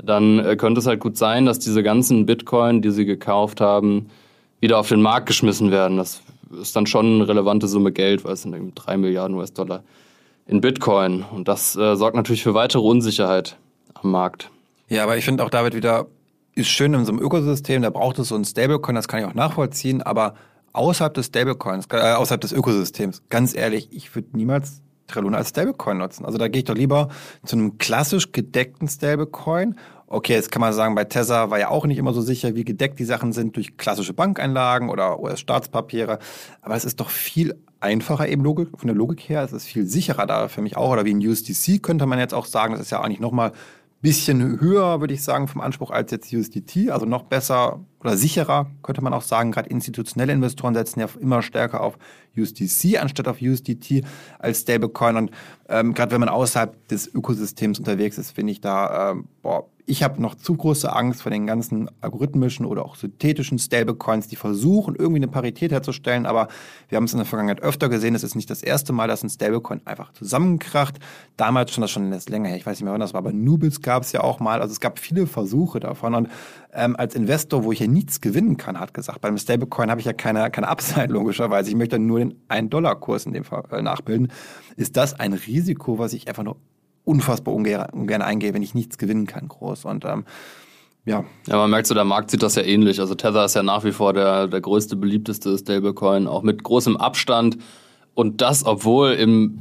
dann 0.02 0.40
äh, 0.40 0.56
könnte 0.56 0.80
es 0.80 0.88
halt 0.88 1.00
gut 1.00 1.18
sein, 1.18 1.46
dass 1.46 1.60
diese 1.60 1.84
ganzen 1.84 2.26
Bitcoin, 2.26 2.82
die 2.82 2.92
sie 2.92 3.06
gekauft 3.06 3.62
haben, 3.62 4.10
wieder 4.60 4.80
auf 4.80 4.90
den 4.90 5.02
Markt 5.02 5.28
geschmissen 5.28 5.72
werden. 5.72 5.98
Das 5.98 6.22
ist 6.60 6.76
dann 6.76 6.88
schon 6.88 7.16
eine 7.16 7.28
relevante 7.28 7.68
Summe 7.68 7.92
Geld, 7.92 8.24
weil 8.24 8.34
es 8.34 8.42
sind 8.42 8.56
eben 8.56 8.74
drei 8.76 8.98
Milliarden 8.98 9.38
US-Dollar 9.38 9.84
in 10.48 10.62
Bitcoin. 10.62 11.24
Und 11.34 11.48
das 11.48 11.76
äh, 11.76 11.96
sorgt 11.96 12.16
natürlich 12.16 12.44
für 12.44 12.54
weitere 12.54 12.82
Unsicherheit 12.82 13.58
am 13.94 14.12
Markt. 14.12 14.50
Ja, 14.94 15.02
aber 15.02 15.18
ich 15.18 15.26
finde 15.26 15.44
auch 15.44 15.50
David 15.50 15.74
wieder 15.74 16.06
ist 16.54 16.68
schön 16.68 16.94
in 16.94 17.04
so 17.04 17.12
einem 17.12 17.20
Ökosystem, 17.20 17.82
da 17.82 17.90
braucht 17.90 18.20
es 18.20 18.28
so 18.28 18.36
ein 18.36 18.46
Stablecoin, 18.46 18.94
das 18.94 19.08
kann 19.08 19.22
ich 19.22 19.26
auch 19.26 19.34
nachvollziehen, 19.34 20.04
aber 20.04 20.36
außerhalb 20.74 21.12
des 21.16 21.26
Stablecoins, 21.26 21.88
äh, 21.92 22.14
außerhalb 22.14 22.40
des 22.40 22.52
Ökosystems, 22.52 23.24
ganz 23.30 23.56
ehrlich, 23.56 23.88
ich 23.92 24.14
würde 24.14 24.28
niemals 24.38 24.84
Treluna 25.08 25.38
als 25.38 25.50
Stablecoin 25.50 25.98
nutzen. 25.98 26.26
Also 26.26 26.38
da 26.38 26.48
gehe 26.48 26.60
ich 26.60 26.66
doch 26.66 26.76
lieber 26.76 27.10
zu 27.44 27.56
einem 27.56 27.80
klassisch 27.80 28.32
gedeckten 28.34 28.88
Stablecoin. 28.88 29.78
Okay, 30.06 30.34
jetzt 30.34 30.52
kann 30.52 30.62
man 30.62 30.74
sagen, 30.74 30.94
bei 30.94 31.06
Tether 31.06 31.50
war 31.50 31.58
ja 31.58 31.70
auch 31.70 31.88
nicht 31.88 31.98
immer 31.98 32.14
so 32.14 32.22
sicher, 32.22 32.54
wie 32.54 32.64
gedeckt 32.64 33.00
die 33.00 33.06
Sachen 33.06 33.34
sind 33.34 33.56
durch 33.56 33.78
klassische 33.78 34.14
Bankeinlagen 34.14 34.90
oder 34.90 35.20
US-Staatspapiere. 35.20 36.20
Aber 36.62 36.76
es 36.76 36.86
ist 36.86 37.00
doch 37.00 37.10
viel 37.10 37.56
einfacher 37.80 38.28
eben 38.30 38.44
Logik, 38.44 38.70
von 38.78 38.88
der 38.88 38.96
Logik 38.96 39.28
her. 39.28 39.44
Es 39.44 39.54
ist 39.54 39.66
viel 39.66 39.88
sicherer 39.88 40.28
da 40.28 40.48
für 40.48 40.62
mich 40.62 40.78
auch. 40.78 40.92
Oder 40.92 41.04
wie 41.04 41.16
ein 41.16 41.28
USDC 41.28 41.82
könnte 41.82 42.06
man 42.06 42.20
jetzt 42.20 42.34
auch 42.36 42.46
sagen, 42.46 42.74
das 42.74 42.82
ist 42.82 42.92
ja 42.92 43.02
eigentlich 43.02 43.20
nochmal 43.20 43.54
bisschen 44.04 44.60
höher, 44.60 45.00
würde 45.00 45.14
ich 45.14 45.24
sagen, 45.24 45.48
vom 45.48 45.62
Anspruch 45.62 45.90
als 45.90 46.12
jetzt 46.12 46.32
USDT, 46.32 46.92
also 46.92 47.06
noch 47.06 47.24
besser 47.24 47.80
oder 48.04 48.18
sicherer, 48.18 48.68
könnte 48.82 49.02
man 49.02 49.14
auch 49.14 49.22
sagen. 49.22 49.52
Gerade 49.52 49.70
institutionelle 49.70 50.34
Investoren 50.34 50.74
setzen 50.74 51.00
ja 51.00 51.08
immer 51.20 51.42
stärker 51.42 51.82
auf 51.82 51.98
USDC 52.38 53.00
anstatt 53.00 53.28
auf 53.28 53.42
USDT 53.42 54.04
als 54.40 54.62
Stablecoin. 54.62 55.16
Und 55.18 55.32
ähm, 55.70 55.94
gerade 55.94 56.12
wenn 56.12 56.20
man 56.20 56.30
außerhalb 56.30 56.88
des 56.88 57.14
Ökosystems 57.14 57.80
unterwegs 57.80 58.18
ist, 58.18 58.32
finde 58.32 58.52
ich 58.52 58.62
da, 58.62 59.12
ähm, 59.12 59.28
boah, 59.42 59.68
ich 59.86 60.02
habe 60.02 60.22
noch 60.22 60.36
zu 60.36 60.56
große 60.56 60.94
Angst 60.94 61.22
vor 61.22 61.30
den 61.30 61.46
ganzen 61.46 61.90
algorithmischen 62.00 62.66
oder 62.66 62.86
auch 62.86 62.96
synthetischen 62.96 63.60
Stablecoins, 63.60 64.30
die 64.30 64.38
versuchen, 64.38 64.96
irgendwie 64.96 65.20
eine 65.20 65.28
Parität 65.28 65.72
herzustellen. 65.72 66.26
Aber 66.26 66.48
wir 66.88 66.96
haben 66.96 67.04
es 67.04 67.12
in 67.12 67.20
der 67.20 67.26
Vergangenheit 67.26 67.62
öfter 67.62 67.90
gesehen. 67.90 68.16
Es 68.16 68.24
ist 68.24 68.36
nicht 68.36 68.50
das 68.50 68.64
erste 68.64 68.94
Mal, 68.94 69.10
dass 69.10 69.24
ein 69.24 69.30
Stablecoin 69.30 69.82
einfach 69.86 70.14
zusammenkracht. 70.14 71.00
Damals 71.36 71.74
schon 71.74 71.82
das 71.82 71.92
schon 71.92 72.10
länger 72.10 72.48
her. 72.48 72.58
Ich 72.58 72.66
weiß 72.66 72.78
nicht 72.78 72.86
mehr, 72.86 72.94
wann 72.94 73.02
das 73.02 73.14
war. 73.14 73.20
Aber 73.20 73.34
Nubils 73.34 73.82
gab 73.82 74.04
es 74.04 74.14
ja 74.14 74.22
auch 74.22 74.40
mal. 74.40 74.62
Also 74.62 74.72
es 74.72 74.80
gab 74.80 75.00
viele 75.00 75.28
Versuche 75.28 75.82
davon. 75.82 76.16
Und 76.16 76.30
ähm, 76.76 76.96
als 76.96 77.16
Investor, 77.16 77.64
wo 77.64 77.72
ich 77.72 77.80
hier 77.80 77.88
nichts 77.88 78.22
gewinnen 78.22 78.58
kann, 78.58 78.80
hat 78.80 78.94
gesagt, 78.94 79.22
beim 79.22 79.38
Stablecoin 79.38 79.90
habe 79.90 80.00
ich 80.00 80.06
ja 80.06 80.14
keine, 80.14 80.50
keine 80.52 80.68
Upside 80.68 81.08
logischerweise. 81.14 81.70
Ich 81.70 81.76
möchte 81.76 82.00
nur 82.00 82.20
den 82.20 82.34
1-Dollar-Kurs 82.50 83.26
in 83.26 83.34
dem 83.34 83.44
Fall 83.44 83.64
äh, 83.72 83.82
nachbilden. 83.82 84.32
Ist 84.76 84.98
das 84.98 85.20
ein 85.20 85.34
Risiko, 85.34 86.00
was 86.00 86.14
ich 86.14 86.28
einfach 86.28 86.44
nur 86.44 86.58
unfassbar 87.04 87.54
ungern, 87.54 87.90
ungern 87.92 88.22
eingehe, 88.22 88.54
wenn 88.54 88.64
ich 88.64 88.74
nichts 88.74 88.98
gewinnen 88.98 89.28
kann, 89.28 89.48
groß. 89.48 89.86
Und 89.86 90.06
ähm, 90.06 90.26
ja. 91.06 91.26
Ja, 91.48 91.58
man 91.58 91.70
merkt 91.70 91.88
so, 91.88 91.94
der 91.94 92.06
Markt 92.06 92.32
sieht 92.32 92.44
das 92.44 92.56
ja 92.56 92.64
ähnlich. 92.64 93.00
Also 93.00 93.16
Tether 93.16 93.46
ist 93.46 93.56
ja 93.56 93.64
nach 93.64 93.84
wie 93.84 93.92
vor 93.92 94.14
der, 94.14 94.48
der 94.48 94.62
größte, 94.62 94.96
beliebteste 94.96 95.58
Stablecoin, 95.58 96.28
auch 96.28 96.44
mit 96.44 96.64
großem 96.64 96.98
Abstand. 96.98 97.58
Und 98.14 98.42
das, 98.42 98.66
obwohl 98.66 99.12
im, 99.12 99.60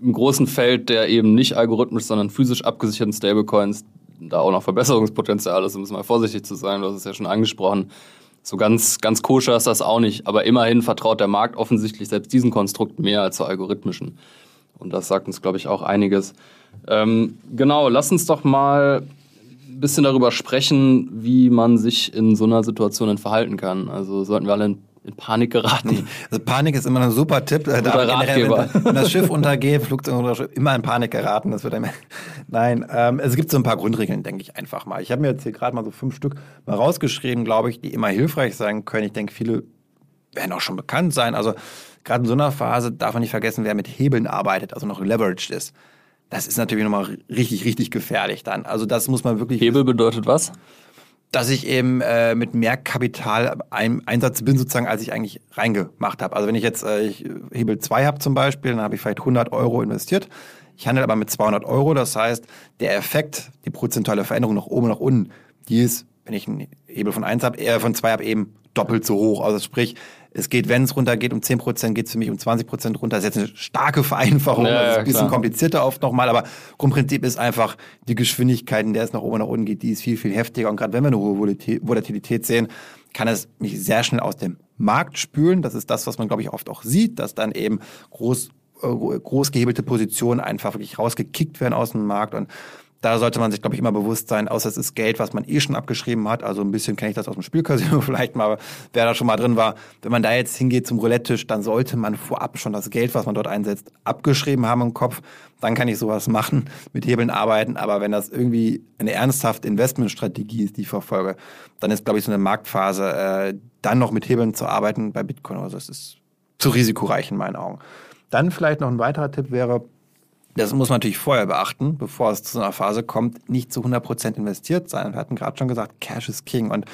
im 0.00 0.12
großen 0.12 0.46
Feld 0.46 0.88
der 0.88 1.08
eben 1.08 1.34
nicht 1.34 1.56
algorithmisch, 1.56 2.04
sondern 2.04 2.30
physisch 2.30 2.64
abgesicherten 2.64 3.12
Stablecoins 3.12 3.84
da 4.20 4.40
auch 4.40 4.50
noch 4.50 4.62
Verbesserungspotenzial 4.62 5.64
ist, 5.64 5.76
um 5.76 5.82
es 5.82 5.90
mal 5.90 6.02
vorsichtig 6.02 6.44
zu 6.44 6.54
sein, 6.54 6.80
du 6.80 6.88
hast 6.88 6.96
es 6.96 7.04
ja 7.04 7.14
schon 7.14 7.26
angesprochen. 7.26 7.90
So 8.42 8.56
ganz, 8.56 8.98
ganz 8.98 9.22
koscher 9.22 9.56
ist 9.56 9.66
das 9.66 9.80
auch 9.80 10.00
nicht. 10.00 10.26
Aber 10.26 10.44
immerhin 10.44 10.82
vertraut 10.82 11.18
der 11.18 11.28
Markt 11.28 11.56
offensichtlich 11.56 12.08
selbst 12.08 12.32
diesen 12.32 12.50
Konstrukt 12.50 12.98
mehr 12.98 13.22
als 13.22 13.36
zur 13.36 13.48
algorithmischen. 13.48 14.18
Und 14.78 14.92
das 14.92 15.08
sagt 15.08 15.26
uns, 15.26 15.40
glaube 15.40 15.56
ich, 15.56 15.66
auch 15.66 15.82
einiges. 15.82 16.34
Ähm, 16.86 17.38
genau, 17.56 17.88
lass 17.88 18.12
uns 18.12 18.26
doch 18.26 18.44
mal 18.44 19.02
ein 19.68 19.80
bisschen 19.80 20.04
darüber 20.04 20.30
sprechen, 20.30 21.08
wie 21.22 21.48
man 21.48 21.78
sich 21.78 22.14
in 22.14 22.36
so 22.36 22.44
einer 22.44 22.62
Situation 22.62 23.16
verhalten 23.16 23.56
kann. 23.56 23.88
Also 23.88 24.24
sollten 24.24 24.46
wir 24.46 24.52
alle 24.52 24.66
in, 24.66 24.78
in 25.04 25.14
Panik 25.14 25.52
geraten. 25.52 26.08
Also 26.30 26.42
Panik 26.42 26.74
ist 26.74 26.86
immer 26.86 27.00
ein 27.00 27.10
super 27.10 27.44
Tipp. 27.44 27.64
Guter 27.64 27.82
da 27.82 27.90
Ratgeber. 27.90 28.68
Wenn, 28.72 28.84
wenn, 28.86 28.94
das 28.94 29.10
Schiff 29.10 29.28
untergeht, 29.28 29.82
Flugzeug 29.82 30.14
oder 30.14 30.34
Schiff, 30.34 30.48
immer 30.54 30.74
in 30.74 30.82
Panik 30.82 31.10
geraten. 31.10 31.50
Das 31.50 31.62
wird 31.62 31.74
einem 31.74 31.90
Nein, 32.48 32.86
ähm, 32.90 33.20
es 33.20 33.36
gibt 33.36 33.50
so 33.50 33.58
ein 33.58 33.62
paar 33.62 33.76
Grundregeln, 33.76 34.22
denke 34.22 34.42
ich 34.42 34.56
einfach 34.56 34.86
mal. 34.86 35.02
Ich 35.02 35.12
habe 35.12 35.20
mir 35.20 35.28
jetzt 35.28 35.42
hier 35.42 35.52
gerade 35.52 35.76
mal 35.76 35.84
so 35.84 35.90
fünf 35.90 36.16
Stück 36.16 36.36
mal 36.64 36.76
rausgeschrieben, 36.76 37.44
glaube 37.44 37.70
ich, 37.70 37.80
die 37.80 37.92
immer 37.92 38.08
hilfreich 38.08 38.56
sein 38.56 38.84
können. 38.84 39.04
Ich 39.04 39.12
denke, 39.12 39.32
viele 39.32 39.64
werden 40.32 40.52
auch 40.52 40.62
schon 40.62 40.76
bekannt 40.76 41.12
sein. 41.12 41.34
Also 41.34 41.54
gerade 42.02 42.22
in 42.22 42.26
so 42.26 42.32
einer 42.32 42.50
Phase 42.50 42.90
darf 42.90 43.12
man 43.12 43.20
nicht 43.20 43.30
vergessen, 43.30 43.64
wer 43.64 43.74
mit 43.74 43.86
Hebeln 43.86 44.26
arbeitet, 44.26 44.72
also 44.72 44.86
noch 44.86 45.00
leveraged 45.00 45.50
ist. 45.50 45.74
Das 46.30 46.46
ist 46.46 46.56
natürlich 46.56 46.84
nochmal 46.84 47.18
richtig, 47.28 47.64
richtig 47.66 47.90
gefährlich 47.90 48.42
dann. 48.42 48.64
Also 48.64 48.86
das 48.86 49.08
muss 49.08 49.22
man 49.22 49.38
wirklich. 49.38 49.60
Hebel 49.60 49.84
bedeutet 49.84 50.26
was? 50.26 50.52
Dass 51.34 51.50
ich 51.50 51.66
eben 51.66 52.00
äh, 52.00 52.34
mit 52.34 52.54
mehr 52.54 52.76
Kapital 52.76 53.58
ein, 53.70 54.06
Einsatz 54.06 54.42
bin, 54.42 54.56
sozusagen, 54.56 54.86
als 54.86 55.02
ich 55.02 55.12
eigentlich 55.12 55.40
reingemacht 55.52 56.22
habe. 56.22 56.36
Also 56.36 56.46
wenn 56.46 56.54
ich 56.54 56.62
jetzt 56.62 56.84
äh, 56.84 57.02
ich 57.02 57.24
Hebel 57.52 57.78
2 57.78 58.06
habe 58.06 58.18
zum 58.18 58.34
Beispiel, 58.34 58.70
dann 58.70 58.80
habe 58.80 58.94
ich 58.94 59.00
vielleicht 59.00 59.20
100 59.20 59.52
Euro 59.52 59.82
investiert. 59.82 60.28
Ich 60.76 60.86
handle 60.86 61.02
aber 61.02 61.16
mit 61.16 61.30
200 61.30 61.64
Euro. 61.64 61.94
Das 61.94 62.14
heißt, 62.16 62.44
der 62.80 62.96
Effekt, 62.96 63.50
die 63.64 63.70
prozentuale 63.70 64.24
Veränderung 64.24 64.54
nach 64.54 64.66
oben, 64.66 64.88
nach 64.88 65.00
unten, 65.00 65.30
die 65.68 65.80
ist, 65.80 66.06
wenn 66.24 66.34
ich 66.34 66.46
einen 66.46 66.68
Hebel 66.86 67.12
von 67.12 67.24
1 67.24 67.42
habe, 67.42 67.58
eher 67.58 67.80
von 67.80 67.94
2 67.94 68.12
habe, 68.12 68.24
eben 68.24 68.54
doppelt 68.74 69.04
so 69.04 69.16
hoch. 69.16 69.40
Also 69.40 69.58
sprich, 69.58 69.96
es 70.36 70.50
geht, 70.50 70.68
wenn 70.68 70.82
es 70.82 70.96
runtergeht, 70.96 71.32
um 71.32 71.40
10 71.40 71.58
Prozent, 71.58 71.94
geht 71.94 72.06
es 72.06 72.12
für 72.12 72.18
mich 72.18 72.28
um 72.28 72.36
20 72.36 72.66
Prozent 72.66 73.00
runter. 73.00 73.16
Das 73.16 73.24
ist 73.24 73.36
jetzt 73.36 73.48
eine 73.48 73.56
starke 73.56 74.02
Vereinfachung, 74.02 74.66
ja, 74.66 74.82
das 74.82 74.90
ist 74.90 74.98
ein 74.98 75.04
bisschen 75.04 75.20
klar. 75.20 75.30
komplizierter 75.30 75.86
oft 75.86 76.02
nochmal, 76.02 76.28
aber 76.28 76.42
Grundprinzip 76.76 77.24
ist 77.24 77.38
einfach 77.38 77.76
die 78.08 78.16
Geschwindigkeit, 78.16 78.84
in 78.84 78.92
der 78.92 79.04
es 79.04 79.12
nach 79.12 79.22
oben 79.22 79.34
und 79.34 79.40
nach 79.40 79.46
unten 79.46 79.64
geht, 79.64 79.82
die 79.82 79.92
ist 79.92 80.02
viel, 80.02 80.16
viel 80.16 80.34
heftiger. 80.34 80.68
Und 80.68 80.76
gerade 80.76 80.92
wenn 80.92 81.04
wir 81.04 81.08
eine 81.08 81.18
hohe 81.18 81.38
Volatilität 81.38 82.44
sehen, 82.44 82.68
kann 83.12 83.28
es 83.28 83.48
mich 83.60 83.80
sehr 83.80 84.02
schnell 84.02 84.20
aus 84.20 84.36
dem 84.36 84.58
Markt 84.76 85.18
spülen. 85.18 85.62
Das 85.62 85.74
ist 85.74 85.88
das, 85.88 86.06
was 86.08 86.18
man, 86.18 86.26
glaube 86.26 86.42
ich, 86.42 86.52
oft 86.52 86.68
auch 86.68 86.82
sieht, 86.82 87.20
dass 87.20 87.36
dann 87.36 87.52
eben 87.52 87.78
groß, 88.10 88.48
äh, 88.82 88.88
groß 88.88 89.52
gehebelte 89.52 89.84
Positionen 89.84 90.40
einfach 90.40 90.74
wirklich 90.74 90.98
rausgekickt 90.98 91.60
werden 91.60 91.74
aus 91.74 91.92
dem 91.92 92.06
Markt. 92.06 92.34
Und 92.34 92.48
da 93.04 93.18
sollte 93.18 93.38
man 93.38 93.50
sich, 93.50 93.60
glaube 93.60 93.74
ich, 93.74 93.80
immer 93.80 93.92
bewusst 93.92 94.28
sein, 94.28 94.48
außer 94.48 94.66
es 94.66 94.78
ist 94.78 94.94
Geld, 94.94 95.18
was 95.18 95.34
man 95.34 95.44
eh 95.46 95.60
schon 95.60 95.76
abgeschrieben 95.76 96.26
hat. 96.26 96.42
Also 96.42 96.62
ein 96.62 96.70
bisschen 96.70 96.96
kenne 96.96 97.10
ich 97.10 97.14
das 97.14 97.28
aus 97.28 97.34
dem 97.34 97.42
Spielcasino 97.42 98.00
vielleicht 98.00 98.34
mal, 98.34 98.56
wer 98.94 99.04
da 99.04 99.14
schon 99.14 99.26
mal 99.26 99.36
drin 99.36 99.56
war. 99.56 99.74
Wenn 100.00 100.10
man 100.10 100.22
da 100.22 100.32
jetzt 100.32 100.56
hingeht 100.56 100.86
zum 100.86 100.98
Roulette-Tisch, 100.98 101.46
dann 101.46 101.62
sollte 101.62 101.98
man 101.98 102.16
vorab 102.16 102.58
schon 102.58 102.72
das 102.72 102.88
Geld, 102.88 103.14
was 103.14 103.26
man 103.26 103.34
dort 103.34 103.46
einsetzt, 103.46 103.92
abgeschrieben 104.04 104.64
haben 104.64 104.80
im 104.80 104.94
Kopf. 104.94 105.20
Dann 105.60 105.74
kann 105.74 105.86
ich 105.86 105.98
sowas 105.98 106.28
machen, 106.28 106.70
mit 106.94 107.06
Hebeln 107.06 107.28
arbeiten. 107.28 107.76
Aber 107.76 108.00
wenn 108.00 108.10
das 108.10 108.30
irgendwie 108.30 108.82
eine 108.98 109.12
ernsthafte 109.12 109.68
Investmentstrategie 109.68 110.64
ist, 110.64 110.78
die 110.78 110.82
ich 110.82 110.88
verfolge, 110.88 111.36
dann 111.80 111.90
ist, 111.90 112.06
glaube 112.06 112.18
ich, 112.18 112.24
so 112.24 112.32
eine 112.32 112.42
Marktphase, 112.42 113.12
äh, 113.12 113.54
dann 113.82 113.98
noch 113.98 114.12
mit 114.12 114.26
Hebeln 114.26 114.54
zu 114.54 114.64
arbeiten 114.64 115.12
bei 115.12 115.22
Bitcoin. 115.22 115.58
Also 115.58 115.76
das 115.76 115.90
ist 115.90 116.16
zu 116.58 116.70
risikoreich 116.70 117.30
in 117.30 117.36
meinen 117.36 117.56
Augen. 117.56 117.80
Dann 118.30 118.50
vielleicht 118.50 118.80
noch 118.80 118.88
ein 118.88 118.98
weiterer 118.98 119.30
Tipp 119.30 119.50
wäre, 119.50 119.84
das 120.54 120.72
muss 120.72 120.88
man 120.88 120.96
natürlich 120.96 121.18
vorher 121.18 121.46
beachten, 121.46 121.98
bevor 121.98 122.30
es 122.30 122.42
zu 122.42 122.60
einer 122.60 122.72
Phase 122.72 123.02
kommt, 123.02 123.48
nicht 123.48 123.72
zu 123.72 123.80
100% 123.82 124.36
investiert 124.36 124.88
sein. 124.88 125.12
Wir 125.12 125.18
hatten 125.18 125.36
gerade 125.36 125.56
schon 125.56 125.68
gesagt, 125.68 126.00
Cash 126.00 126.28
is 126.28 126.44
King. 126.44 126.70
Und 126.70 126.84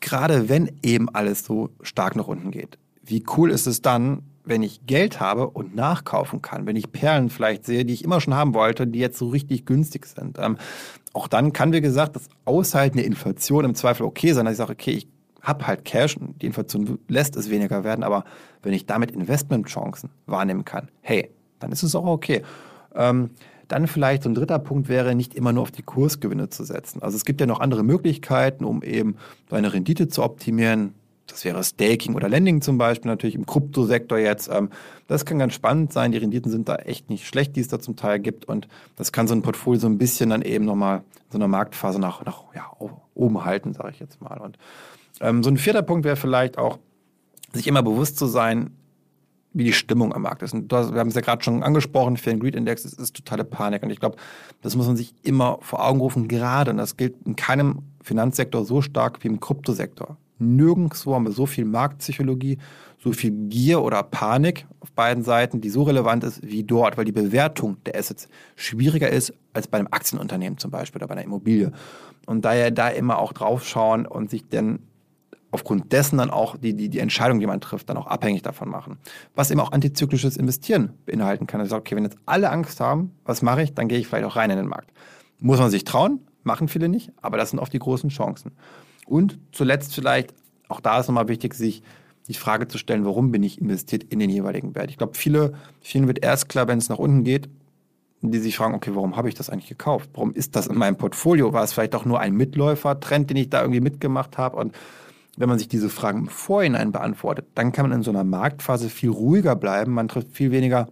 gerade 0.00 0.48
wenn 0.48 0.70
eben 0.82 1.08
alles 1.10 1.44
so 1.44 1.70
stark 1.82 2.16
nach 2.16 2.26
unten 2.26 2.50
geht, 2.50 2.78
wie 3.02 3.24
cool 3.36 3.50
ist 3.50 3.66
es 3.66 3.82
dann, 3.82 4.22
wenn 4.44 4.62
ich 4.62 4.86
Geld 4.86 5.20
habe 5.20 5.48
und 5.48 5.74
nachkaufen 5.74 6.42
kann, 6.42 6.66
wenn 6.66 6.76
ich 6.76 6.92
Perlen 6.92 7.30
vielleicht 7.30 7.64
sehe, 7.64 7.84
die 7.84 7.94
ich 7.94 8.04
immer 8.04 8.20
schon 8.20 8.34
haben 8.34 8.54
wollte, 8.54 8.86
die 8.86 8.98
jetzt 8.98 9.18
so 9.18 9.28
richtig 9.28 9.64
günstig 9.64 10.06
sind. 10.06 10.38
Ähm, 10.38 10.58
auch 11.12 11.28
dann 11.28 11.52
kann, 11.52 11.72
wie 11.72 11.80
gesagt, 11.80 12.16
das 12.16 12.28
Aushalten 12.44 12.98
der 12.98 13.06
Inflation 13.06 13.64
im 13.64 13.74
Zweifel 13.74 14.04
okay 14.04 14.32
sein, 14.32 14.44
dass 14.44 14.52
ich 14.52 14.58
sage, 14.58 14.72
okay, 14.72 14.92
ich 14.92 15.08
habe 15.40 15.66
halt 15.66 15.84
Cash 15.84 16.16
und 16.16 16.40
die 16.42 16.46
Inflation 16.46 16.98
lässt 17.08 17.36
es 17.36 17.50
weniger 17.50 17.84
werden, 17.84 18.02
aber 18.02 18.24
wenn 18.62 18.72
ich 18.72 18.86
damit 18.86 19.10
Investmentchancen 19.10 20.10
wahrnehmen 20.26 20.64
kann, 20.64 20.88
hey, 21.00 21.30
dann 21.58 21.70
ist 21.72 21.82
es 21.82 21.94
auch 21.94 22.06
okay. 22.06 22.42
Ähm, 22.94 23.30
dann 23.68 23.86
vielleicht 23.86 24.22
so 24.22 24.28
ein 24.28 24.34
dritter 24.34 24.58
Punkt 24.58 24.88
wäre, 24.88 25.14
nicht 25.14 25.34
immer 25.34 25.52
nur 25.52 25.62
auf 25.62 25.70
die 25.70 25.82
Kursgewinne 25.82 26.50
zu 26.50 26.64
setzen. 26.64 27.02
Also 27.02 27.16
es 27.16 27.24
gibt 27.24 27.40
ja 27.40 27.46
noch 27.46 27.60
andere 27.60 27.82
Möglichkeiten, 27.82 28.64
um 28.64 28.82
eben 28.82 29.16
seine 29.50 29.72
Rendite 29.72 30.08
zu 30.08 30.22
optimieren. 30.22 30.94
Das 31.26 31.44
wäre 31.44 31.64
Staking 31.64 32.14
oder 32.14 32.28
Lending 32.28 32.60
zum 32.60 32.76
Beispiel, 32.76 33.10
natürlich 33.10 33.34
im 33.34 33.46
Kryptosektor 33.46 34.18
jetzt. 34.18 34.50
Ähm, 34.52 34.68
das 35.06 35.24
kann 35.24 35.38
ganz 35.38 35.54
spannend 35.54 35.92
sein. 35.92 36.12
Die 36.12 36.18
Renditen 36.18 36.50
sind 36.50 36.68
da 36.68 36.76
echt 36.76 37.08
nicht 37.08 37.26
schlecht, 37.26 37.56
die 37.56 37.60
es 37.60 37.68
da 37.68 37.80
zum 37.80 37.96
Teil 37.96 38.20
gibt. 38.20 38.44
Und 38.44 38.68
das 38.96 39.12
kann 39.12 39.26
so 39.26 39.34
ein 39.34 39.42
Portfolio 39.42 39.80
so 39.80 39.86
ein 39.86 39.98
bisschen 39.98 40.30
dann 40.30 40.42
eben 40.42 40.66
nochmal 40.66 41.02
so 41.30 41.38
einer 41.38 41.48
Marktphase 41.48 41.98
nach, 41.98 42.24
nach 42.24 42.42
ja, 42.54 42.70
oben 43.14 43.44
halten, 43.44 43.72
sage 43.72 43.90
ich 43.92 44.00
jetzt 44.00 44.20
mal. 44.20 44.38
Und 44.38 44.58
ähm, 45.20 45.42
so 45.42 45.50
ein 45.50 45.56
vierter 45.56 45.82
Punkt 45.82 46.04
wäre 46.04 46.16
vielleicht 46.16 46.58
auch, 46.58 46.78
sich 47.52 47.68
immer 47.68 47.82
bewusst 47.82 48.18
zu 48.18 48.26
sein, 48.26 48.70
wie 49.54 49.64
die 49.64 49.72
Stimmung 49.72 50.12
am 50.12 50.22
Markt 50.22 50.42
ist. 50.42 50.52
Und 50.52 50.70
wir 50.70 50.78
haben 50.78 51.08
es 51.08 51.14
ja 51.14 51.20
gerade 51.20 51.42
schon 51.42 51.62
angesprochen, 51.62 52.18
and 52.26 52.40
Greed 52.40 52.56
Index 52.56 52.84
ist, 52.84 53.00
ist 53.00 53.16
totale 53.16 53.44
Panik. 53.44 53.82
Und 53.82 53.90
ich 53.90 54.00
glaube, 54.00 54.16
das 54.60 54.76
muss 54.76 54.86
man 54.86 54.96
sich 54.96 55.14
immer 55.22 55.58
vor 55.62 55.84
Augen 55.84 56.00
rufen, 56.00 56.28
gerade, 56.28 56.72
und 56.72 56.76
das 56.76 56.96
gilt 56.96 57.14
in 57.24 57.36
keinem 57.36 57.78
Finanzsektor 58.02 58.64
so 58.64 58.82
stark 58.82 59.22
wie 59.22 59.28
im 59.28 59.40
Kryptosektor. 59.40 60.16
Nirgendwo 60.38 61.14
haben 61.14 61.24
wir 61.24 61.32
so 61.32 61.46
viel 61.46 61.64
Marktpsychologie, 61.64 62.58
so 62.98 63.12
viel 63.12 63.30
Gier 63.48 63.82
oder 63.82 64.02
Panik 64.02 64.66
auf 64.80 64.90
beiden 64.90 65.22
Seiten, 65.22 65.60
die 65.60 65.70
so 65.70 65.84
relevant 65.84 66.24
ist 66.24 66.42
wie 66.42 66.64
dort, 66.64 66.96
weil 66.96 67.04
die 67.04 67.12
Bewertung 67.12 67.76
der 67.84 67.96
Assets 67.96 68.28
schwieriger 68.56 69.08
ist 69.08 69.32
als 69.52 69.68
bei 69.68 69.78
einem 69.78 69.88
Aktienunternehmen 69.90 70.58
zum 70.58 70.72
Beispiel 70.72 70.98
oder 70.98 71.06
bei 71.06 71.14
einer 71.14 71.24
Immobilie. 71.24 71.70
Und 72.26 72.44
daher 72.44 72.70
da 72.72 72.88
immer 72.88 73.18
auch 73.18 73.32
draufschauen 73.32 74.06
und 74.06 74.30
sich 74.30 74.48
dann 74.48 74.80
aufgrund 75.54 75.92
dessen 75.92 76.18
dann 76.18 76.30
auch 76.30 76.56
die, 76.56 76.74
die, 76.74 76.88
die 76.88 76.98
Entscheidung, 76.98 77.38
die 77.38 77.46
man 77.46 77.60
trifft, 77.60 77.88
dann 77.88 77.96
auch 77.96 78.08
abhängig 78.08 78.42
davon 78.42 78.68
machen. 78.68 78.98
Was 79.36 79.52
eben 79.52 79.60
auch 79.60 79.70
antizyklisches 79.70 80.36
Investieren 80.36 80.94
beinhalten 81.06 81.46
kann. 81.46 81.60
Also 81.60 81.76
okay, 81.76 81.94
wenn 81.94 82.02
jetzt 82.02 82.18
alle 82.26 82.50
Angst 82.50 82.80
haben, 82.80 83.12
was 83.24 83.40
mache 83.40 83.62
ich, 83.62 83.72
dann 83.72 83.86
gehe 83.86 83.98
ich 83.98 84.08
vielleicht 84.08 84.24
auch 84.24 84.34
rein 84.34 84.50
in 84.50 84.56
den 84.56 84.66
Markt. 84.66 84.90
Muss 85.38 85.60
man 85.60 85.70
sich 85.70 85.84
trauen, 85.84 86.18
machen 86.42 86.66
viele 86.66 86.88
nicht, 86.88 87.12
aber 87.22 87.36
das 87.36 87.50
sind 87.50 87.60
oft 87.60 87.72
die 87.72 87.78
großen 87.78 88.10
Chancen. 88.10 88.50
Und 89.06 89.38
zuletzt 89.52 89.94
vielleicht, 89.94 90.34
auch 90.68 90.80
da 90.80 90.98
ist 90.98 91.06
nochmal 91.06 91.28
wichtig, 91.28 91.54
sich 91.54 91.84
die 92.26 92.34
Frage 92.34 92.66
zu 92.66 92.76
stellen, 92.76 93.04
warum 93.04 93.30
bin 93.30 93.44
ich 93.44 93.60
investiert 93.60 94.02
in 94.02 94.18
den 94.18 94.30
jeweiligen 94.30 94.74
Wert. 94.74 94.90
Ich 94.90 94.98
glaube, 94.98 95.14
viele, 95.14 95.52
vielen 95.80 96.08
wird 96.08 96.24
erst 96.24 96.48
klar, 96.48 96.66
wenn 96.66 96.78
es 96.78 96.88
nach 96.88 96.98
unten 96.98 97.22
geht, 97.22 97.48
die 98.22 98.38
sich 98.38 98.56
fragen, 98.56 98.74
okay, 98.74 98.90
warum 98.94 99.16
habe 99.16 99.28
ich 99.28 99.36
das 99.36 99.50
eigentlich 99.50 99.68
gekauft? 99.68 100.10
Warum 100.14 100.32
ist 100.32 100.56
das 100.56 100.66
in 100.66 100.76
meinem 100.76 100.96
Portfolio? 100.96 101.52
War 101.52 101.62
es 101.62 101.72
vielleicht 101.72 101.94
doch 101.94 102.04
nur 102.04 102.18
ein 102.18 102.34
Mitläufer-Trend, 102.34 103.30
den 103.30 103.36
ich 103.36 103.50
da 103.50 103.60
irgendwie 103.60 103.80
mitgemacht 103.80 104.38
habe? 104.38 104.56
Und 104.56 104.74
wenn 105.38 105.48
man 105.48 105.58
sich 105.58 105.68
diese 105.68 105.88
Fragen 105.88 106.20
im 106.20 106.28
Vorhinein 106.28 106.92
beantwortet, 106.92 107.46
dann 107.54 107.72
kann 107.72 107.88
man 107.88 107.98
in 107.98 108.02
so 108.02 108.10
einer 108.10 108.24
Marktphase 108.24 108.88
viel 108.88 109.10
ruhiger 109.10 109.56
bleiben. 109.56 109.92
Man 109.92 110.08
trifft 110.08 110.32
viel 110.32 110.50
weniger 110.50 110.88